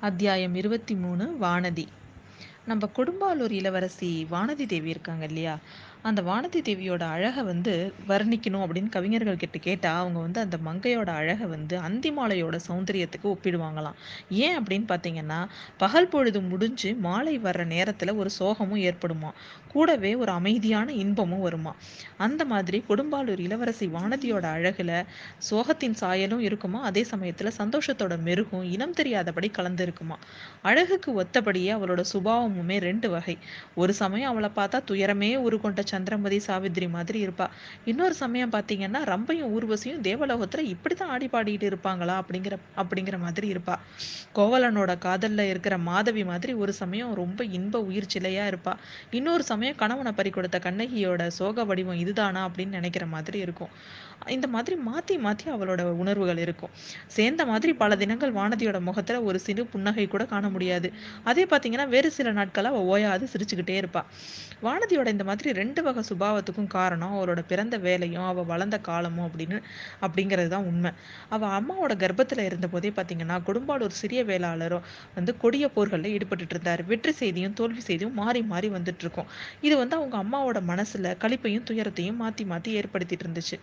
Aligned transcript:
அத்தியாயம் 0.00 0.54
இருபத்தி 0.54 0.94
மூணு 0.94 1.36
வானதி. 1.40 1.86
நம்ம 2.66 2.88
குடும்பாலூர் 2.96 3.50
இளவரசி 3.50 4.26
வானதி 4.30 4.66
தேவி 4.66 4.90
இருக்காங்க 4.90 5.24
இல்லையா? 5.24 5.54
அந்த 6.02 6.20
வானதி 6.22 6.60
தேவியோட 6.66 7.02
அழகை 7.06 7.42
வந்து 7.42 7.72
வர்ணிக்கணும் 8.08 8.62
அப்படின்னு 8.64 8.88
கவிஞர்கள் 8.88 9.36
கிட்ட 9.36 9.58
கேட்டால் 9.58 9.98
அவங்க 9.98 10.18
வந்து 10.18 10.40
அந்த 10.40 10.56
மங்கையோட 10.66 11.10
அழகை 11.12 11.46
வந்து 11.46 11.78
அந்தி 11.78 12.10
மாலையோட 12.10 12.56
சௌந்தரியத்துக்கு 12.68 13.26
ஒப்பிடுவாங்களாம். 13.32 13.96
ஏன் 14.44 14.56
அப்படின்னு 14.58 14.86
பார்த்தீங்கன்னா 14.88 15.38
பகல் 15.76 16.08
பொழுது 16.08 16.40
முடிஞ்சு 16.42 16.94
மாலை 16.96 17.38
வர்ற 17.38 17.64
நேரத்தில் 17.66 18.12
ஒரு 18.14 18.30
சோகமும் 18.38 18.82
ஏற்படுமா 18.82 19.30
கூடவே 19.68 20.14
ஒரு 20.14 20.32
அமைதியான 20.32 20.92
இன்பமும் 20.92 21.40
வருமா 21.40 21.72
அந்த 22.18 22.44
மாதிரி 22.44 22.84
கொடும்பாலூர் 22.88 23.38
இளவரசி 23.38 23.86
வானதியோட 23.88 24.44
அழகில் 24.50 24.94
சோகத்தின் 25.50 25.98
சாயலும் 26.00 26.38
இருக்குமா? 26.38 26.82
அதே 26.82 27.04
சமயத்தில் 27.04 27.56
சந்தோஷத்தோட 27.58 28.16
மெருகும் 28.22 28.66
இனம் 28.72 28.92
தெரியாதபடி 28.92 29.50
கலந்து 29.50 29.82
இருக்குமா 29.82 30.18
அழகுக்கு 30.62 31.10
ஒத்தபடியே 31.22 31.70
அவளோட 31.76 32.00
சுபாவம் 32.14 32.49
சுபாவமுமே 32.50 32.78
ரெண்டு 32.80 33.10
வகை. 33.10 33.38
ஒரு 33.74 33.92
சமயம் 33.92 34.30
அவளை 34.30 34.50
பார்த்தா 34.56 34.78
துயரமே 34.90 35.30
உருக்கொண்ட 35.46 35.80
சந்திரமதி 35.84 36.40
சாவித்ரி 36.46 36.88
மாதிரி 36.88 37.26
இருப்பா. 37.26 37.46
இன்னொரு 37.84 38.14
சமயம் 38.14 38.52
பார்த்தீங்கன்னா 38.52 39.00
ரம்பையும் 39.12 39.50
ஊர்வசியும் 39.56 40.00
தேவலோகத்துல 40.00 40.58
இப்படித்தான் 40.58 41.08
ஆடி 41.08 41.26
பாடிட்டு 41.26 41.66
இருப்பாங்களா 41.70 42.16
அப்படிங்கிற 42.22 42.56
அப்படிங்கிற 42.76 43.18
மாதிரி 43.18 43.52
இருப்பா. 43.52 43.76
கோவலனோட 44.34 44.94
காதல்ல 45.06 45.40
இருக்கிற 45.40 45.78
மாதவி 45.78 46.24
மாதிரி 46.24 46.52
ஒரு 46.52 46.72
சமயம் 46.72 47.14
ரொம்ப 47.14 47.44
இன்ப 47.44 47.82
உயிர் 47.82 48.12
சிலையா 48.14 48.44
இருப்பா. 48.52 48.74
இன்னொரு 49.10 49.42
சமயம் 49.42 49.76
கணவனை 49.76 50.12
பறி 50.12 50.30
கொடுத்த 50.30 50.58
கண்ணகியோட 50.58 51.26
சோக 51.26 51.64
வடிவம் 51.64 51.96
இதுதானா 51.96 52.48
அப்படின்னு 52.48 52.68
நினைக்கிற 52.68 53.06
மாதிரி 53.06 53.38
இருக்கும். 53.38 53.68
இந்த 54.26 54.46
மாதிரி 54.46 54.76
மாத்தி 54.88 55.14
மாத்தி 55.26 55.44
அவளோட 55.46 55.82
உணர்வுகள் 55.82 56.38
இருக்கும். 56.38 56.70
சேர்ந்த 57.06 57.46
மாதிரி 57.46 57.72
பல 57.72 57.96
தினங்கள் 57.96 58.32
வானதியோட 58.32 58.80
முகத்துல 58.80 59.22
ஒரு 59.22 59.38
சிறு 59.38 59.66
புன்னகை 59.66 60.06
கூட 60.06 60.24
காண 60.24 60.48
முடியாது. 60.48 60.92
அதே 61.24 61.44
பார்த்தீங்கன்னா 61.44 61.88
வேறு 61.88 62.10
சில 62.10 62.32
நாட்கள் 62.40 62.70
அவள் 62.72 62.88
ஓயாது 62.94 63.26
சிரிச்சுக்கிட்டே 63.34 63.76
இருப்பா. 63.82 64.04
வானதியோட 64.66 65.08
இந்த 65.14 65.24
மாதிரி 65.28 65.50
ரெண்டு 65.58 65.80
வகை 65.84 66.02
சுபாவத்துக்கும் 66.08 66.70
காரணம் 66.74 67.12
அவளோட 67.16 67.40
பிறந்த 67.50 67.76
வேலையும் 67.84 68.26
அவள் 68.30 68.48
வளர்ந்த 68.50 68.76
காலமும் 68.88 69.26
அப்படின்னு 69.26 69.58
அப்படிங்கிறது 70.06 70.50
தான் 70.54 70.66
உண்மை. 70.70 70.90
அவ 71.34 71.48
அம்மாவோட 71.58 71.92
கர்ப்பத்துல 72.02 72.44
இருந்த 72.48 72.66
போதே 72.74 72.90
பார்த்தீங்கன்னா 72.98 73.36
ஒரு 73.86 73.94
சிறிய 74.00 74.20
வேளாளரும் 74.30 74.84
வந்து 75.16 75.32
கொடிய 75.42 75.64
போர்களில் 75.74 76.12
ஈடுபட்டு 76.16 76.52
இருந்தார். 76.54 76.82
வெற்றி 76.90 77.12
செய்தியும் 77.20 77.54
தோல்வி 77.60 77.82
செய்தியும் 77.88 78.14
மாறி 78.20 78.40
மாறி 78.52 78.68
வந்துட்டு 78.76 79.04
இருக்கும். 79.04 79.28
இது 79.66 79.74
வந்து 79.82 79.94
அவங்க 79.98 80.16
அம்மாவோட 80.24 80.58
மனசுல 80.70 81.14
கழிப்பையும் 81.22 81.64
துயரத்தையும் 81.70 82.18
மாற்றி 82.22 82.44
மாற்றி 82.52 82.70
ஏற்படுத்திட்டு 82.80 83.24
இருந்துச்சு. 83.26 83.56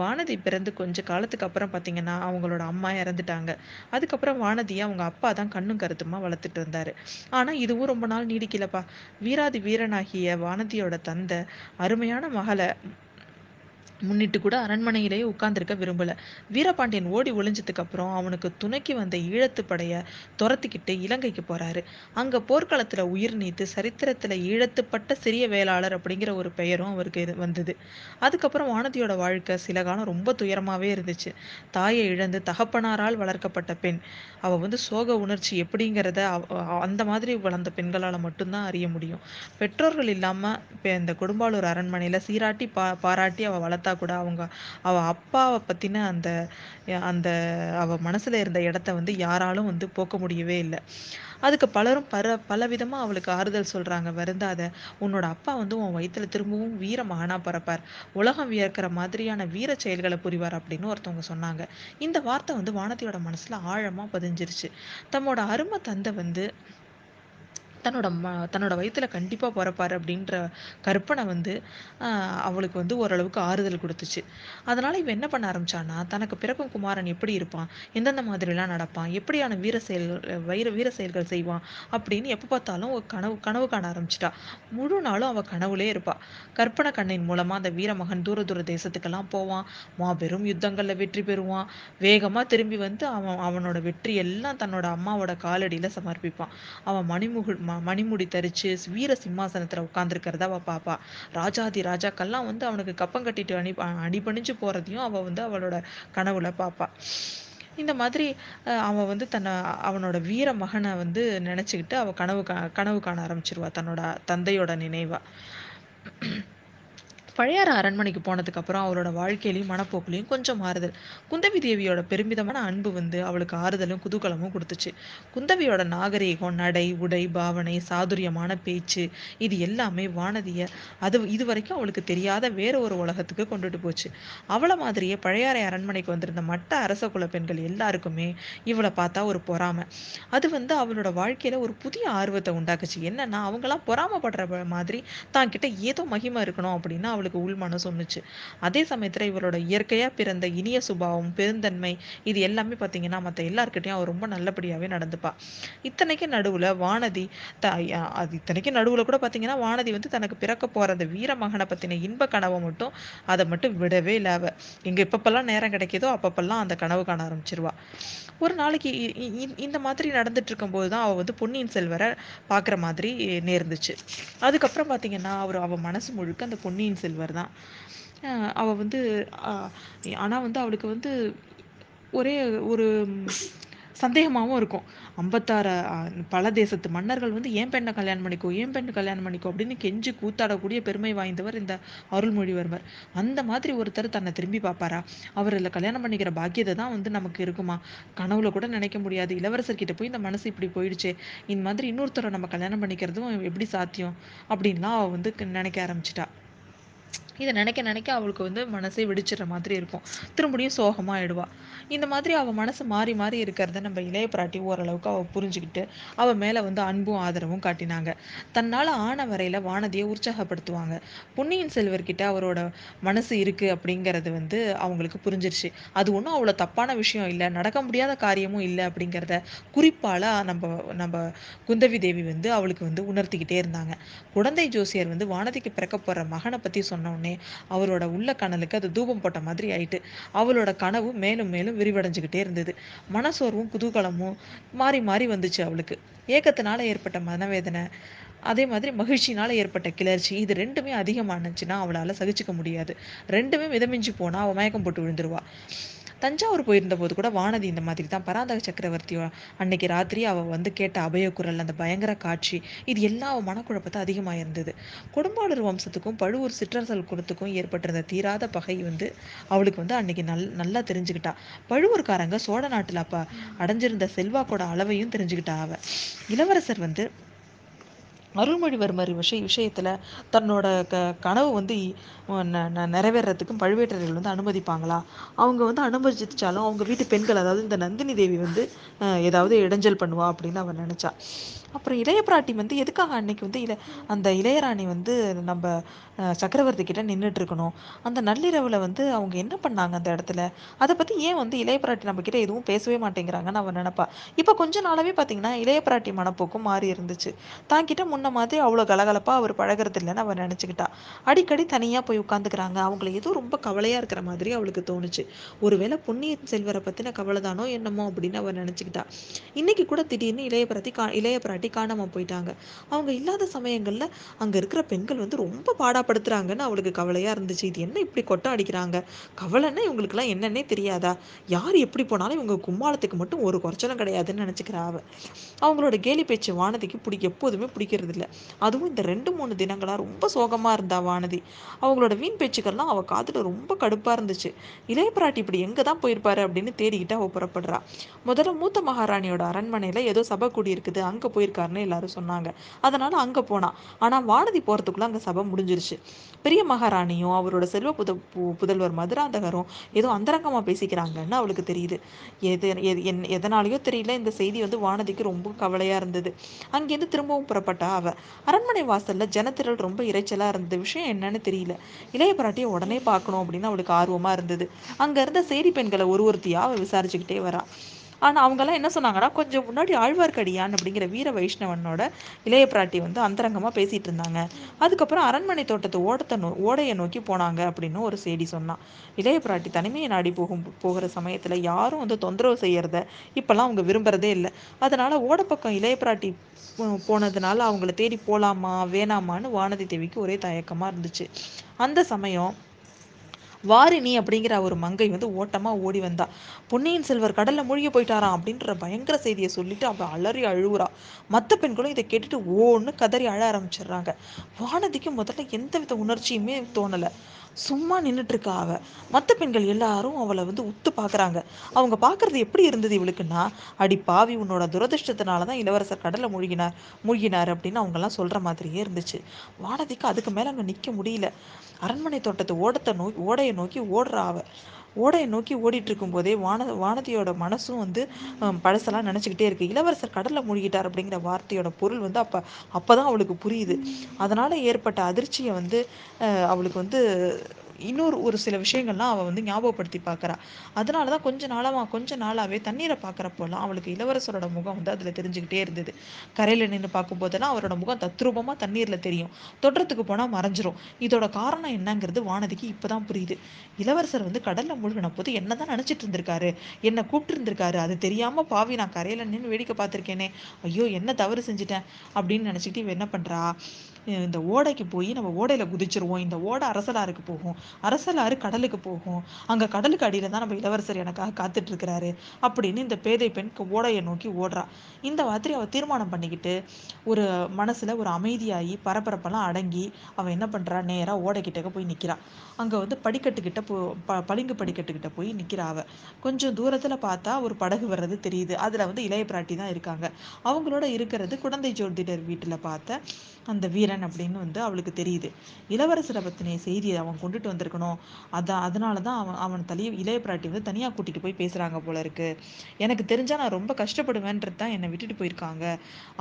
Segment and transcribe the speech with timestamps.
[0.00, 3.50] வானதி பிறந்து கொஞ்ச காலத்துக்கு அப்புறம் பார்த்தீங்கன்னா அவங்களோட அம்மா இறந்துட்டாங்க.
[3.96, 6.94] அதுக்கப்புறம் வானதியை அவங்க அப்பா தான் கண்ணும் கருத்துமா வளர்த்துட்டு இருந்தாரு.
[7.38, 8.80] ஆனால் இதுவும் ரொம்ப நாள் நீடிக்கலப்பா.
[9.20, 11.38] வீராதி வீரனாகிய வானதியோட தந்தை
[11.76, 12.68] அருமையான மகளை
[14.02, 16.12] முன்னிட்டு கூட அரண்மனையிலேயே உட்கார்ந்திருக்க விரும்பல.
[16.52, 19.94] வீரபாண்டியன் ஓடி ஒளிஞ்சதுக்கு அப்புறம் அவனுக்கு துணைக்கு வந்த ஈழத்து படைய
[20.38, 21.80] துரத்திக்கிட்டு இலங்கைக்கு போறாரு.
[22.14, 27.74] அங்க போர்க்களத்துல உயிர் நீத்து சரித்திரத்துல ஈழத்துப்பட்ட சிறிய வேளாளர் அப்படிங்கிற ஒரு பெயரும் அவருக்கு வந்தது.
[28.20, 31.30] அதுக்கப்புறம் வானதியோட வாழ்க்கை சில காலம் ரொம்ப துயரமாவே இருந்துச்சு.
[31.70, 34.00] தாயை இழந்து தகப்பனாரால் வளர்க்கப்பட்ட பெண்.
[34.40, 36.20] அவ வந்து சோக உணர்ச்சி எப்படிங்கிறத
[36.80, 39.22] அந்த மாதிரி வளர்ந்த பெண்களால மட்டும்தான் அறிய முடியும்.
[39.58, 40.38] பெற்றோர்கள் இல்லாம
[40.96, 44.42] இந்த கொடும்பாலூர் அரண்மனையில சீராட்டி பா பாராட்டி அவ வளர்த்தா கூட அவங்க
[44.82, 46.28] அவள் அப்பாவை பற்றின அந்த
[47.10, 47.28] அந்த
[47.82, 50.80] அவள் மனசுல இருந்த இடத்த வந்து யாராலும் வந்து போக்க முடியவே இல்லை.
[51.40, 54.60] அதுக்கு பலரும் பல பலவிதமாக அவளுக்கு ஆறுதல் சொல்கிறாங்க வருந்தாத.
[55.00, 57.82] உன்னோட அப்பா வந்து உன் வயிற்றுல திரும்பவும் வீர மகனா பிறப்பார்
[58.12, 61.62] உலகம் வியர்க்கிற மாதிரியான வீர செயல்களை புரிவார் அப்படின்னு ஒருத்தவங்க சொன்னாங்க.
[61.98, 64.70] இந்த வார்த்தை வந்து வானதியோட மனசில் ஆழமாக பதிஞ்சிருச்சு.
[65.14, 66.44] தம்மோட அருமை தந்தை வந்து
[67.84, 70.32] தன்னோட ம தன்னோட வயிற்றுல கண்டிப்பாக பிறப்பார் அப்படின்ற
[70.86, 71.54] கற்பனை வந்து
[72.48, 74.20] அவளுக்கு வந்து ஓரளவுக்கு ஆறுதல் கொடுத்துச்சு.
[74.70, 79.76] அதனால் இவன் என்ன பண்ண ஆரம்பிச்சான்னா தனக்கு பிறக்கும் குமாரன் எப்படி இருப்பான் எந்தெந்த மாதிரிலாம் நடப்பான் எப்படியான வீர
[79.88, 81.62] செயல்கள் வைர வீர செயல்கள் செய்வான்
[81.96, 84.30] அப்படின்னு எப்போ பார்த்தாலும் கனவு கனவு காண ஆரம்பிச்சிட்டா.
[84.76, 86.20] முழு நாளும் அவள் கனவுலே இருப்பாள்
[86.58, 89.66] கற்பனை கண்ணின் மூலமாக அந்த வீரமகன் தூர தூர தேசத்துக்கெல்லாம் போவான்.
[90.00, 91.66] மாபெரும் யுத்தங்களில் வெற்றி பெறுவான்.
[92.04, 96.52] வேகமாக திரும்பி வந்து அவன் அவனோட வெற்றி எல்லாம் தன்னோட அம்மாவோட காலடியில் சமர்ப்பிப்பான்.
[96.88, 97.54] அவன் மணிமுகு
[97.88, 100.94] மணிமுடி தரிச்சு வீர சிம்மாசனத்துல உட்கார்ந்துருக்கிறத அவ பாப்பா.
[101.32, 103.72] ராஜாதி ராஜாக்கள்லாம் வந்து அவனுக்கு கப்பம் கட்டிட்டு அணி
[104.06, 105.78] அடிபணிஞ்சு போறதையும் அவ வந்து அவளோட
[106.16, 106.88] கனவுல பாப்பா.
[107.82, 108.26] இந்த மாதிரி
[108.88, 109.52] அவன் வந்து தன்னை
[109.88, 112.42] அவனோட வீர மகனை வந்து நினைச்சுக்கிட்டு அவ கனவு
[112.78, 115.20] கனவு காண ஆரம்பிச்சிருவா தன்னோட தந்தையோட நினைவா.
[117.36, 120.92] பழையாற அரண்மனைக்கு போனதுக்கு அப்புறம் அவளோட வாழ்க்கையிலையும் மனப்போக்குலையும் கொஞ்சம் மாறுதல்.
[121.30, 124.90] குந்தவி தேவியோட பெருமிதமான அன்பு வந்து அவளுக்கு ஆறுதலும் குதூகலமும் கொடுத்துச்சு.
[125.34, 129.04] குந்தவியோட நாகரீகம் நடை உடை பாவனை சாதுரியமான பேச்சு
[129.38, 130.66] இது எல்லாமே வானதிய
[131.00, 134.08] அது இது வரைக்கும் அவளுக்கு தெரியாத வேற ஒரு உலகத்துக்கு கொண்டுட்டு போச்சு.
[134.46, 138.28] அவளை மாதிரியே பழையாறை அரண்மனைக்கு வந்திருந்த மற்ற அரச குல பெண்கள் எல்லாருக்குமே
[138.64, 139.86] இவளை பார்த்தா ஒரு பொறாமை.
[140.30, 142.98] அது வந்து அவளோட வாழ்க்கையில ஒரு புதிய ஆர்வத்தை உண்டாக்குச்சு.
[143.10, 144.40] என்னன்னா அவங்கெல்லாம் பொறாமப்படுற
[144.76, 145.00] மாதிரி
[145.30, 148.20] தான் கிட்ட ஏதோ மகிமை இருக்கணும் அப்படின்னா அவளுக்கு உள் மனசு ஒன்றுச்சு
[148.66, 151.92] அதே சமயத்துல இவளோட இயற்கையா பிறந்த இனிய சுபாவம் பெருந்தன்மை
[152.30, 155.30] இது எல்லாமே பாத்தீங்கன்னா மத்த எல்லாருக்கிட்டையும் அவள் ரொம்ப நல்லபடியாவே நடந்துப்பா.
[155.88, 157.24] இத்தனைக்கு நடுவுல வானதி
[157.62, 157.66] த
[158.22, 162.28] அது இத்தனைக்கு நடுவுல கூட பாத்தீங்கன்னா வானதி வந்து தனக்கு பிறக்க போகிற அந்த வீர மகனை பற்றின இன்ப
[162.34, 162.92] கனவை மட்டும்
[163.32, 164.46] அதை மட்டும் விடவே இல்லை அவ.
[164.88, 167.72] எங்க எப்பப்பெல்லாம் நேரம் கிடைக்குதோ அப்பப்பெல்லாம் அந்த கனவு காண ஆரம்பிச்சிருவா.
[168.44, 168.90] ஒரு நாளைக்கு
[169.66, 172.08] இந்த மாதிரி நடந்துட்டு இருக்கும்போது தான் அவள் வந்து பொன்னியின் செல்வரை
[172.50, 173.10] பார்க்குற மாதிரி
[173.48, 173.92] நேர்ந்துச்சு.
[174.46, 177.50] அதுக்கப்புறம் பார்த்தீங்கன்னா அவர் அவள் மனசு முழுக்க அந்த பொன்னியின் செல்வர் தான்.
[178.60, 179.00] அவள் வந்து
[180.24, 181.10] ஆனால் வந்து அவளுக்கு வந்து
[182.18, 182.34] ஒரே
[182.72, 182.86] ஒரு
[184.00, 184.84] சந்தேகமாகவும் இருக்கும்.
[185.20, 185.72] ஐம்பத்தாறு
[186.32, 190.78] பல தேசத்து மன்னர்கள் வந்து ஏன் பெண்ணை கல்யாணம் பண்ணிக்கோ ஏன் பெண்ணை கல்யாணம் பண்ணிக்கோ அப்படின்னு கெஞ்சி கூத்தாடக்கூடிய
[190.86, 191.74] பெருமை வாய்ந்தவர் இந்த
[192.16, 192.84] அருள்மொழிவர்மர்.
[193.22, 195.00] அந்த மாதிரி ஒருத்தர் தன்னை திரும்பி பார்ப்பாரா?
[195.40, 197.76] அவர் இல்லை கல்யாணம் பண்ணிக்கிற பாக்கியத்தை தான் வந்து நமக்கு இருக்குமா?
[198.20, 199.34] கனவுல கூட நினைக்க முடியாது.
[199.42, 201.12] இளவரசர்கிட்ட போய் இந்த மனசு இப்படி போயிடுச்சே
[201.54, 204.16] இந்த மாதிரி இன்னொருத்தரை நம்ம கல்யாணம் பண்ணிக்கிறதும் எப்படி சாத்தியம்?
[204.54, 206.26] அப்படின்லாம் அவள் வந்து நினைக்க ஆரம்பிச்சிட்டா.
[207.42, 210.02] இதை நினைக்க நினைக்க அவளுக்கு வந்து மனசே வெடிச்சிடுற மாதிரி இருக்கும்.
[210.36, 211.46] திரும்படியும் சோகமாக ஆயிடுவா.
[211.88, 215.82] இந்த மாதிரி அவள் மனசு மாறி மாறி இருக்கிறத நம்ம இளைய பிராட்டி ஓரளவுக்கு அவள் புரிஞ்சுக்கிட்டு
[216.16, 218.10] அவள் மேலே வந்து அன்பும், ஆதரவும் காட்டினாங்க.
[218.52, 220.94] தன்னால் ஆன வரையில் வானதியை உற்சாகப்படுத்துவாங்க.
[221.36, 222.60] பொன்னியின் செல்வர்கிட்ட அவரோட
[223.00, 225.70] மனசு இருக்குது அப்படிங்கிறது வந்து அவங்களுக்கு புரிஞ்சிருச்சு.
[225.92, 229.36] அது ஒன்றும் அவ்வளோ தப்பான விஷயம் இல்லை நடக்க முடியாத காரியமும் இல்லை அப்படிங்கிறத
[229.72, 230.60] குறிப்பால் நம்ம
[230.92, 231.16] நம்ம
[231.68, 233.92] குந்தவி தேவி வந்து அவளுக்கு வந்து உணர்த்திக்கிட்டே இருந்தாங்க.
[234.34, 237.34] குழந்தை ஜோசியர் வந்து வானதிக்கு பிறக்க போகிற மகனை பற்றி சொன்ன உடனே,
[237.70, 239.98] அவரோட உள்ள கனலுக்கு அது தூபம் போட்ட மாதிரி ஆயிட்டு.
[240.34, 242.74] அவளோட கனவு மேலும் மேலும் விரிவடைஞ்சுகிட்டே இருந்தது.
[243.12, 244.36] மனசோர்வும், குதூகலமும்
[244.72, 245.96] மாறி மாறி வந்துச்சு அவளுக்கு.
[246.28, 247.82] ஏக்கத்தினால ஏற்பட்ட மனவேதனை,
[248.42, 252.96] அதே மாதிரி மகிழ்ச்சியினால ஏற்பட்ட கிளர்ச்சி இது ரெண்டுமே அதிகமானுச்சுன்னா அவளால சகிச்சுக்க முடியாது.
[253.30, 255.40] ரெண்டுமே மிதமிஞ்சு போனால் அவள் மயக்கம் போட்டு விழுந்துருவா.
[256.24, 259.14] தஞ்சாவூர் போயிருந்தபோது கூட வானதி இந்த மாதிரி தான் பராந்தக சக்கரவர்த்தி
[259.62, 264.72] அன்னைக்கு ராத்திரி அவள் வந்து கேட்ட அபயக்குரல், அந்த பயங்கர காட்சி இது எல்லா மனக்குழப்பத்தை அதிகமாக இருந்தது.
[265.16, 269.08] கொடும்பாளூர் வம்சத்துக்கும், பழுவூர் சிற்றரசல் குலத்துக்கும் ஏற்பட்டிருந்த தீராத பகை வந்து
[269.48, 271.34] அவளுக்கு வந்து அன்னைக்கு நல் நல்லா தெரிஞ்சுக்கிட்டா.
[271.68, 273.20] பழுவூர்காரங்க சோழ நாட்டில் அப்போ
[273.58, 275.72] அடைஞ்சிருந்த செல்வாக்கோட அளவையும் தெரிஞ்சுக்கிட்டா அவ.
[276.28, 277.04] இளவரசர் வந்து
[278.34, 279.88] அருள்மொழிவர்மர் விஷய விஷயத்துல
[280.34, 281.74] தன்னோட க கனவு வந்து
[282.94, 284.98] நிறைவேறதுக்கும் ந பழுவேட்டரையர்கள் வந்து அனுமதிப்பாங்களா?
[285.36, 288.64] அவங்க வந்து அனுமதிச்சாலும் அவங்க வீட்டு பெண்கள் அதாவது இந்த நந்தினி தேவி வந்து
[289.28, 291.12] ஏதாவது இடைஞ்சல் பண்ணுவா அப்படின்னு அவன் நினைச்சா.
[291.76, 293.74] அப்புறம் இளைய பிராட்டி வந்து எதுக்காக அன்னைக்கு வந்து இள
[294.08, 295.66] அந்த இளையராணி வந்து நம்ம
[296.40, 297.72] சக்கரவர்த்தி கிட்ட நின்றுட்டு இருக்கணும்.
[298.02, 300.42] அந்த நள்ளிரவுல வந்து அவங்க என்ன பண்ணாங்க அந்த இடத்துல?
[300.78, 304.06] அதை பத்தி ஏன் வந்து இளைய பிராட்டி நம்ம கிட்ட எதுவும் பேசவே மாட்டேங்கிறாங்கன்னு அவன் நினைப்பா.
[304.36, 307.32] இப்ப கொஞ்ச நாளாவே பார்த்தீங்கன்னா, இளைய பிராட்டி மனப்போக்கும் மாறி இருந்துச்சு.
[307.72, 310.88] தான்கிட்ட முன்ன மாதிரி அவ்வளோ கலகலப்பா அவர் பழகிறது இல்லைன்னு அவன் நினைச்சுக்கிட்டா.
[311.24, 312.78] அடிக்கடி தனியா போய் உட்காந்துக்கிறாங்க.
[312.88, 315.24] அவங்கள ஏதோ ரொம்ப கவலையா இருக்கிற மாதிரி அவளுக்கு தோணுச்சு.
[315.66, 319.04] ஒருவேளை பொன்னியின் செல்வரை பத்தின கவலை தானோ என்னமோ அப்படின்னு அவ நினச்சிக்கிட்டா
[319.60, 322.50] இன்னைக்கு கூட திடீர்னு இளைய பிராட்டி கா இளைய பிராட்டி காணாமல் போயிட்டாங்க.
[322.92, 324.04] அவங்க இல்லாத சமயங்கள்ல
[324.42, 327.64] அங்க இருக்கிற பெண்கள் வந்து ரொம்ப பாடாப்படுத்துறாங்கன்னு அவளுக்கு கவலையா இருந்துச்சு.
[327.70, 328.96] இது என்ன இப்படி கொட்டம் அடிக்கிறாங்க?
[329.42, 331.12] கவலைன்னா இவங்களுக்குலாம் என்னன்னே தெரியாதா?
[331.54, 335.04] யார் எப்படி போனாலும் இவங்க கும்மாளத்துக்கு மட்டும் ஒரு குறைச்சலும் கிடையாதுன்னு நினைச்சுக்கிறா அவள்
[335.64, 338.24] அவங்களோட கேலி பேச்சு வானதிக்கு பிடிக்க எப்போதுமே பிடிக்கிறது இல்ல.
[338.66, 341.40] அதுவும் இந்த 2, 3 தினங்களா ரொம்ப சோகமா இருந்தா வானதி.
[342.02, 344.50] அவங்களோட வீண் பேச்சுக்கள்லாம் அவள் காதில் ரொம்ப கடுப்பாக இருந்துச்சு.
[344.92, 347.78] இளைய பிராட்டி இப்படி எங்கே தான் போயிருப்பாரு அப்படின்னு தேடிக்கிட்டு அவள் புறப்படுறா.
[348.28, 351.00] முதல்ல மூத்த மகாராணியோட அரண்மனையில் ஏதோ சபை கூடியிருக்குது.
[351.10, 352.48] அங்கே போயிருக்காருன்னு எல்லாரும் சொன்னாங்க.
[352.88, 353.76] அதனால் அங்கே போனான்
[354.06, 355.98] ஆனால் வானதி போகிறதுக்குள்ளே அங்கே சபை முடிஞ்சிருச்சு.
[356.46, 359.68] பெரிய மகாராணியும், அவரோட செல்வ புத பு புதல்வர் மதுராந்தகரும்
[359.98, 361.96] ஏதோ அந்தரங்கமாக பேசிக்கிறாங்கன்னு அவளுக்கு தெரியுது.
[362.52, 366.32] எது எது என் எதனாலையோ தெரியல இந்த செய்தி வந்து வானதிக்கு ரொம்ப கவலையாக இருந்தது.
[366.76, 368.18] அங்கேருந்து திரும்பவும் புறப்பட்டா அவள்
[368.50, 370.82] அரண்மனை வாசலில் ஜனத்திரள் ரொம்ப இறைச்சலாக இருந்தது.
[370.86, 371.74] விஷயம் என்னன்னு தெரியல.
[372.12, 374.66] இளைய பிராட்டியை உடனே பார்க்கணும் அப்படின்னு அவளுக்கு ஆர்வமா இருந்தது.
[374.96, 377.62] அங்க இருந்த சேரி பெண்களை ஒரு ஒருத்தியாக அவள் விசாரிச்சுக்கிட்டே வரா.
[378.26, 382.02] ஆனால் அவங்கெல்லாம் என்ன சொன்னாங்கன்னா, கொஞ்சம் முன்னாடி ஆழ்வார்க்கடியான் அப்படிங்கிற வீர வைஷ்ணவனோட
[382.48, 384.40] இளைய பிராட்டி வந்து அந்தரங்கமாக பேசிட்டு இருந்தாங்க.
[384.84, 388.82] அதுக்கப்புறம் அரண்மனை தோட்டத்து ஓடத்த நோ ஓடையை நோக்கி போனாங்க அப்படின்னு ஒரு செய்தி சொன்னான்
[389.16, 392.98] இளைய பிராட்டி தனிமையை நாடி போகும் போகிற சமயத்தில் யாரும் வந்து தொந்தரவு செய்யறத
[393.40, 394.52] இப்போல்லாம் அவங்க விரும்புறதே இல்லை
[394.86, 396.30] அதனால ஓடப்பக்கம் இளைய பிராட்டி
[396.76, 401.24] போ போனதுனால அவங்கள தேடி போகலாமா வேணாமான்னு வானதி தேவிக்கு ஒரே தயக்கமாக இருந்துச்சு.
[401.76, 402.52] அந்த சமயம்
[403.68, 406.28] வாரிணி அப்படிங்கிற ஒரு மங்கை வந்து ஓட்டமா ஓடி வந்தா.
[406.68, 410.86] பொன்னியின் செல்வர் கடல்ல மூழ்கி போயிட்டாராம் அப்படின்ற பயங்கர செய்தியை சொல்லிட்டு அவள் அலறி அழுவுறா.
[411.32, 414.10] மத்த பெண்களும் இதை கேட்டுட்டு ஓன்னு கதறி அழ ஆரம்பிச்சிடுறாங்க.
[414.60, 417.10] வானதிக்கு முதல்ல எந்தவித உணர்ச்சியுமே தோணல.
[417.54, 418.80] சும்மா நின்றுட்டுருக்கா இருக்கா அவ.
[419.38, 425.44] பெண்கள் எல்லாரும் அவளை வந்து உத்து பார்க்குறாங்க அவங்க பார்க்கறது எப்படி இருந்தது இவளுக்குன்னா, "அடி பாவி உன்னோட துரதிர்ஷ்டத்தினால
[425.44, 426.72] தான் இளவரசர் கடலை மூழ்கினார்
[427.06, 429.20] மூழ்கினார்" அப்படின்னு அவங்கெல்லாம் சொல்கிற மாதிரியே இருந்துச்சு.
[429.62, 431.30] வானதிக்கு அதுக்கு மேலே அங்கே நிற்க முடியல.
[431.80, 434.44] அரண்மனை தோட்டத்தை ஓடத்தை நோக்கி ஓடையை நோக்கி ஓடுறா அவ.
[434.96, 438.02] ஓடையை நோக்கி ஓடிட்டு இருக்கும்போதே வான வானதியோட மனசும் வந்து
[438.64, 439.68] பழசெல்லாம் நினச்சிக்கிட்டே இருக்கு.
[439.68, 442.40] இளவரசர் கடல்ல மூழ்கிட்டார் அப்படிங்கிற வார்த்தையோட பொருள் வந்து அப்போ
[442.74, 443.76] அப்போதான் அவளுக்கு புரியுது.
[444.18, 445.80] அதனால ஏற்பட்ட அதிர்ச்சியை வந்து
[446.48, 447.00] அவளுக்கு வந்து
[447.88, 450.34] இன்னொரு ஒரு சில விஷயங்கள்லாம் அவள் வந்து ஞாபகப்படுத்தி பார்க்குறா
[450.74, 455.92] அதனால தான் கொஞ்ச நாளாக கொஞ்ச நாளாகவே தண்ணீரை பார்க்குறப்போலாம் அவளுக்கு இளவரசரோட முகம் வந்து அதில் தெரிஞ்சுக்கிட்டே இருந்தது.
[456.38, 459.30] கரையில் நின்று பார்க்கும்போதெல்லாம் அவரோட முகம் தத்ரூபமாக தண்ணீரில் தெரியும்.
[459.62, 460.78] தொடுறதுக்கு போனால் மறைஞ்சிரும்.
[461.06, 463.36] இதோட காரணம் என்னங்கிறது வானதிக்கு இப்பதான் புரியுது.
[463.78, 466.50] இளவரசர் வந்து கடலில் மூழ்கின போது என்னதான் நினச்சிட்டு இருந்திருக்காரு.
[466.82, 467.78] என்னை கூப்பிட்டு இருந்திருக்காரு.
[467.84, 470.28] அது தெரியாமல் பாவி நான் கரையில் நின்று வேடிக்கை பார்த்துருக்கேனே
[470.64, 470.84] ஐயோ!
[470.98, 471.86] என்ன தவறு செஞ்சுட்டேன்
[472.16, 473.40] அப்படின்னு நினச்சிக்கிட்டு இவ என்ன பண்ணுறா
[474.22, 476.22] இந்த ஓடைக்கு போய் நம்ம ஓடையில் குதிச்சிருவோம்.
[476.22, 477.56] இந்த ஓடை அரசலாறுக்கு போகும்.
[477.82, 479.20] அரசலாறு கடலுக்கு போகும்.
[479.46, 482.10] அங்க கடலுக்கு அடியில தான் நம்ம இளவரசர் எனக்காக காத்துட்டு இருக்கிறாரு
[482.42, 484.64] அப்படின்னு இந்த பேதை பெண் ஓடையை நோக்கி ஓடுறா.
[485.02, 486.54] இந்த மாதிரி அவ தீர்மானம் பண்ணிக்கிட்டு
[487.04, 487.24] ஒரு
[487.56, 489.84] மனசுல ஒரு அமைதியாகி பரபரப்பெல்லாம் அடங்கி
[490.16, 490.82] அவ என்ன பண்றா?
[490.82, 492.16] நேரா ஓடைக்கிட்டக்க போய் நிக்கிறா.
[492.56, 493.76] அங்க வந்து படிக்கட்டுக்கிட்ட போ
[494.06, 495.80] ப பளிங்கு படிக்கட்டுக்கிட்ட போய் நிக்கிறா அவ.
[496.20, 498.54] கொஞ்சம் தூரத்துல பார்த்தா ஒரு படகு வர்றது தெரியுது.
[498.64, 500.06] அதுல வந்து இளைய பிராட்டி தான் இருக்காங்க.
[500.44, 503.00] அவங்களோட இருக்கிறது குழந்தை ஜோதிடர் வீட்டுல பார்த்த
[503.46, 505.28] அந்த வீரன் அப்படின்னு வந்து அவளுக்கு தெரியுது.
[505.70, 507.96] இளவரசரை பத்தின செய்தியை அவன் கொண்டுட்டு வந்திருக்கணும்.
[508.38, 512.28] அதான் அதனால தான் அவன் அவன் தலைய இளைய பிராட்டி வந்து தனியாக கூட்டிகிட்டு போய் பேசுகிறாங்க போல இருக்கு.
[512.84, 515.64] எனக்கு தெரிஞ்சால் நான் ரொம்ப கஷ்டப்படுவேன்றது தான் என்னை விட்டுட்டு போயிருக்காங்க.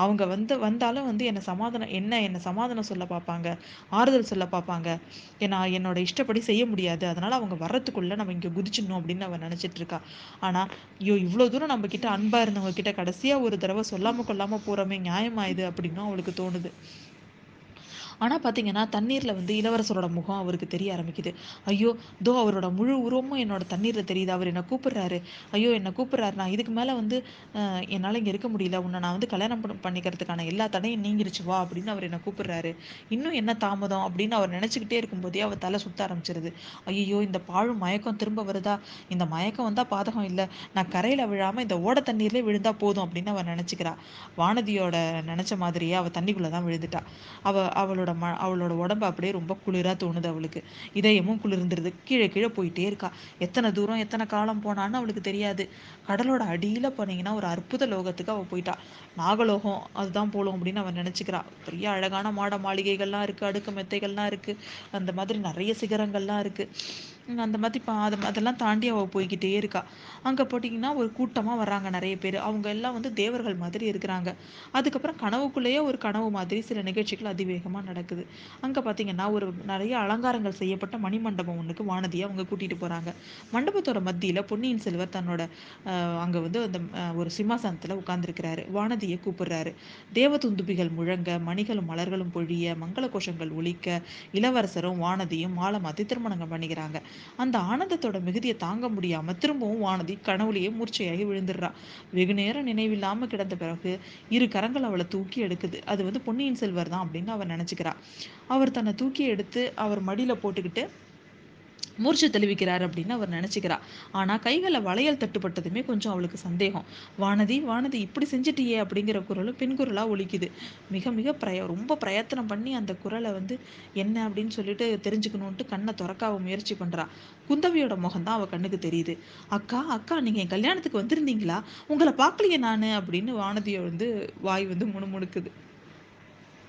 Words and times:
அவங்க 0.03 0.23
வந்து 0.33 0.53
வந்தாலும் 0.65 1.07
வந்து 1.11 1.23
என்னை 1.31 1.43
சமாதானம் 1.51 1.93
என்ன 1.99 2.21
என்னை 2.27 2.41
சமாதானம் 2.49 2.89
சொல்ல 2.91 3.05
பார்ப்பாங்க. 3.13 3.47
ஆறுதல் 3.99 4.29
சொல்ல 4.31 4.45
பார்ப்பாங்க. 4.55 4.89
ஏன்னா 5.45 5.59
என்னோட 5.77 5.97
இஷ்டப்படி 6.07 6.41
செய்ய 6.49 6.63
முடியாது. 6.71 7.05
அதனால 7.13 7.35
அவங்க 7.39 7.55
வர்றதுக்குள்ள 7.65 8.15
நம்ம 8.21 8.33
இங்கே 8.37 8.51
குதிச்சிடணும் 8.57 8.99
அப்படின்னு 8.99 9.27
அவன் 9.29 9.45
நினச்சிட்டு 9.47 9.79
இருக்கா. 9.81 9.99
ஆனால் 10.47 10.69
ஐயோ 11.03 11.15
இவ்வளோ 11.25 11.47
தூரம் 11.53 11.73
நம்ம 11.73 11.87
கிட்ட 11.95 12.07
அன்பாக 12.15 12.45
இருந்தவங்க 12.45 12.75
கிட்ட 12.79 12.93
கடைசியாக 12.99 13.45
ஒரு 13.47 13.57
தடவை 13.63 13.83
சொல்லாமல் 13.93 14.27
கொள்ளாமல் 14.29 14.65
போகிறோமே 14.67 14.99
நியாயமாயுது 15.07 15.65
அப்படின்னும் 15.71 16.07
அவளுக்கு 16.09 16.33
தோணுது. 16.41 16.71
ஆனால் 18.25 18.41
பார்த்தீங்கன்னா 18.45 18.83
தண்ணீரில் 18.95 19.33
வந்து 19.39 19.53
இளவரசரோட 19.61 20.07
முகம் 20.17 20.39
அவருக்கு 20.43 20.67
தெரிய 20.73 20.89
ஆரம்பிக்குது. 20.95 21.31
ஐயோ 21.71 21.91
தோ 22.27 22.33
அவரோட 22.41 22.67
முழு 22.79 22.95
உருவமும் 23.05 23.41
என்னோட 23.43 23.63
தண்ணீரில் 23.73 24.07
தெரியுது. 24.11 24.31
அவர் 24.37 24.49
என்னை 24.51 24.63
கூப்பிடுறாரு. 24.71 25.19
ஐயோ 25.57 25.69
என்னை 25.79 25.91
கூப்பிடுறாரு. 25.99 26.35
நான் 26.41 26.53
இதுக்கு 26.55 26.73
மேலே 26.79 26.95
வந்து 27.01 27.17
என்னால் 27.95 28.19
இங்கே 28.21 28.31
இருக்க 28.33 28.49
முடியல. 28.55 28.79
உன்னை 28.85 29.01
நான் 29.05 29.15
வந்து 29.15 29.29
கல்யாணம் 29.33 29.63
பண்ணிக்கிறதுக்கான 29.85 30.45
எல்லா 30.51 30.67
தடையும் 30.75 31.03
நீங்கிருச்சு. 31.05 31.43
வா 31.49 31.57
அப்படின்னு 31.65 31.93
அவர் 31.95 32.07
என்ன 32.09 32.19
கூப்பிடுறாரு. 32.25 32.73
இன்னும் 33.15 33.37
என்ன 33.41 33.55
தாமதம் 33.65 34.05
அப்படின்னு 34.07 34.37
அவர் 34.39 34.55
நினச்சிக்கிட்டே 34.57 34.99
இருக்கும்போதே 35.01 35.41
அவர் 35.47 35.63
தலை 35.65 35.79
சுத்த 35.85 35.99
ஆரம்பிச்சிருது. 36.07 36.51
ஐயோ 36.91 37.19
இந்த 37.27 37.41
பாழும் 37.49 37.81
மயக்கம் 37.85 38.19
திரும்ப 38.23 38.45
வருதா? 38.51 38.75
இந்த 39.15 39.23
மயக்கம் 39.33 39.67
வந்தால் 39.69 39.89
பாதகம் 39.95 40.27
இல்லை. 40.31 40.47
நான் 40.75 40.91
கரையில் 40.95 41.25
விழாமல் 41.33 41.65
இந்த 41.67 41.77
ஓட 41.87 41.97
தண்ணீர்லேயே 42.11 42.45
விழுந்தா 42.49 42.73
போதும் 42.83 43.05
அப்படின்னு 43.07 43.33
அவர் 43.35 43.51
நினச்சிக்கிறா. 43.53 43.95
வானதியோட 44.39 44.95
நினச்ச 45.31 45.51
மாதிரியே 45.65 45.97
அவள் 46.01 46.15
தண்ணிக்குள்ளே 46.19 46.51
தான் 46.57 46.65
விழுந்துட்டா. 46.69 47.03
அவள் 47.49 47.69
அவளோட 47.81 48.09
ம 48.21 48.31
அவளோட 48.45 48.73
உடம்பு 48.83 49.05
அப்படியே 49.05 49.33
ரொம்ப 49.33 49.57
குளிராக 49.65 49.95
தோணுது 50.03 50.27
அவளுக்கு. 50.27 50.61
இதயமும் 50.93 51.41
குளிர்ந்துருது. 51.43 51.91
கீழே 52.03 52.27
கீழே 52.29 52.47
போயிட்டே 52.47 52.85
இருக்கா. 52.91 53.11
எத்தனை 53.39 53.71
தூரம் 53.71 54.01
எத்தனை 54.05 54.25
காலம் 54.25 54.63
போனான்னு 54.63 54.99
அவளுக்கு 55.01 55.21
தெரியாது. 55.21 55.65
கடலோட 56.09 56.43
அடியில் 56.55 56.95
போனீங்கன்னா 56.99 57.33
ஒரு 57.33 57.47
அற்புத 57.47 57.87
லோகத்துக்கு 57.87 58.35
அவள் 58.35 58.49
போயிட்டா. 58.49 58.75
நாகலோகம் 59.17 59.81
அதுதான் 59.93 60.29
போலும் 60.29 60.55
அப்படின்னு 60.57 60.83
அவன் 60.83 60.99
நினச்சிக்கிறா. 61.01 61.41
பெரிய 61.65 61.89
அழகான 61.89 62.31
மாட 62.31 62.57
மாளிகைகள்லாம் 62.57 63.25
இருக்குது 63.27 63.49
அடுக்கு 63.51 63.71
மெத்தைகள்லாம் 63.71 64.29
இருக்குது 64.33 64.61
அந்த 64.91 65.11
மாதிரி 65.11 65.39
நிறைய 65.39 65.71
சிகரங்கள்லாம் 65.81 66.43
இருக்குது 66.45 66.69
அந்த 67.45 67.57
மாதிரி 67.63 67.79
பா 67.87 67.93
அது 68.05 68.17
அதெல்லாம் 68.29 68.57
தாண்டி 68.61 68.87
அவள் 68.93 69.11
போய்க்கிட்டே 69.15 69.51
இருக்கா. 69.59 69.81
அங்கே 70.27 70.43
போட்டிங்கன்னா 70.51 70.89
ஒரு 70.99 71.09
கூட்டமாக 71.17 71.55
வர்றாங்க 71.61 71.87
நிறைய 71.97 72.15
பேர். 72.23 72.37
அவங்க 72.47 72.67
எல்லாம் 72.75 72.95
வந்து 72.97 73.09
தேவர்கள் 73.19 73.57
மாதிரி 73.63 73.85
இருக்கிறாங்க. 73.91 74.29
அதுக்கப்புறம் 74.77 75.17
கனவுக்குள்ளேயே 75.23 75.79
ஒரு 75.89 75.97
கனவு 76.05 76.29
மாதிரி 76.37 76.59
சில 76.69 76.81
நிகழ்ச்சிகள் 76.89 77.29
அதிவேகமாக 77.33 77.83
நடக்குது. 77.89 78.23
அங்கே 78.67 78.81
பார்த்தீங்கன்னா 78.87 79.27
ஒரு 79.35 79.47
நிறைய 79.71 79.93
அலங்காரங்கள் 80.03 80.57
செய்யப்பட்ட 80.61 80.97
மணிமண்டபம் 81.05 81.59
ஒன்றுக்கு 81.61 81.85
வானதியை 81.91 82.25
அவங்க 82.29 82.45
கூட்டிகிட்டு 82.51 82.79
போகிறாங்க 82.83 83.09
மண்டபத்தோட 83.53 84.01
மத்தியில் 84.09 84.41
பொன்னியின் 84.51 84.83
செல்வர் 84.85 85.13
தன்னோட 85.17 85.41
அங்கே 86.23 86.41
வந்து 86.47 86.61
அந்த 86.67 86.79
ஒரு 87.21 87.29
சிம்மாசனத்தில் 87.37 87.97
உட்கார்ந்துருக்கிறாரு. 88.01 88.63
வானதியை 88.77 89.17
கூப்பிடுறாரு. 89.25 89.73
தேவதுந்துபிகள் 90.19 90.91
முழங்க 90.99 91.39
மணிகளும் 91.49 91.89
மலர்களும் 91.91 92.33
பொழிய 92.35 92.75
மங்கள 92.83 93.05
கோஷங்கள் 93.15 93.55
ஒழிக்க 93.59 93.87
இளவரசரும் 94.39 95.01
வானதியும் 95.05 95.57
மாலை 95.61 95.79
மாற்றி 95.87 96.03
திருமணம் 96.11 96.53
பண்ணிக்கிறாங்க. 96.53 96.97
அந்த 97.37 97.57
ஆனந்தத்தோட 97.71 98.17
மிகுதியை 98.21 98.55
தாங்க 98.57 98.87
முடியாம 98.89 99.35
திரும்பவும் 99.37 99.83
வானதி 99.85 100.15
கனவுலேயே 100.27 100.69
மூர்ச்சையாகி 100.77 101.23
விழுந்துடுறா. 101.29 101.69
வெகு 102.11 102.33
நேரம் 102.33 102.67
நினைவில்லாம 102.67 103.27
கிடந்த 103.27 103.55
பிறகு 103.55 103.93
இரு 104.29 104.47
கரங்கள் 104.47 104.83
அவளை 104.83 105.07
தூக்கி 105.07 105.39
எடுக்குது. 105.47 105.79
அது 105.85 106.01
வந்து 106.03 106.21
பொன்னியின் 106.21 106.59
செல்வர் 106.63 106.89
தான் 106.89 107.05
அப்படின்னு 107.07 107.27
அவர் 107.27 107.47
நினைச்சுக்கிறா. 107.47 107.93
அவர் 108.47 108.71
தன்னை 108.71 108.93
தூக்கி 108.95 109.25
எடுத்து 109.33 109.63
அவர் 109.77 110.01
மடியில 110.03 110.35
போட்டுக்கிட்டு 110.43 110.85
மூர்ச்சி 111.97 112.27
தெளிவிக்கிறார் 112.27 112.83
அப்படின்னு 112.85 113.09
அவர் 113.09 113.29
நினைச்சுக்கிறா 113.29 113.77
ஆனா 114.11 114.37
கைகளில் 114.37 114.81
வளையல் 114.81 115.17
தட்டுப்பட்டதுமே 115.17 115.85
கொஞ்சம் 115.85 116.11
அவளுக்கு 116.11 116.37
சந்தேகம். 116.37 116.85
வானதி 117.19 117.57
வானதி 117.69 117.93
இப்படி 117.93 118.25
செஞ்சிட்டியே 118.31 118.77
அப்படிங்கிற 118.83 119.25
குரலும் 119.25 119.55
பெண் 119.55 119.77
குரலா 119.77 120.03
ஒழிக்குது 120.13 120.51
மிக 120.89 121.11
மிக 121.11 121.33
பிரய 121.33 121.65
ரொம்ப 121.65 121.95
பிரயத்தனம் 121.95 122.47
பண்ணி 122.47 122.73
அந்த 122.73 122.95
குரலை 122.95 123.31
வந்து 123.31 123.59
என்ன? 123.93 124.29
அப்படின்னு 124.29 124.47
சொல்லிட்டு 124.47 124.99
தெரிஞ்சுக்கணும்ட்டு 125.03 125.65
கண்ணை 125.69 125.93
திறக்க 125.93 126.25
அவ 126.25 126.39
முயற்சி 126.39 126.75
பண்றா. 126.75 127.07
குந்தவியோட 127.49 127.97
முகம் 127.97 128.23
தான் 128.23 128.37
அவ 128.37 128.45
கண்ணுக்கு 128.45 128.89
தெரியுது. 128.89 129.17
அக்கா 129.49 129.85
அக்கா 129.87 130.19
நீங்க 130.19 130.39
என் 130.39 130.47
கல்யாணத்துக்கு 130.47 131.01
வந்திருந்தீங்களா? 131.01 131.61
உங்களை 131.87 132.13
பார்க்கலையே 132.13 132.57
நானு 132.57 132.85
அப்படின்னு 132.85 133.33
வானதியை 133.41 133.83
வந்து 133.83 134.33
வாய் 134.41 134.65
வந்து 134.65 134.85
முணுமுணுக்குது. 134.85 135.51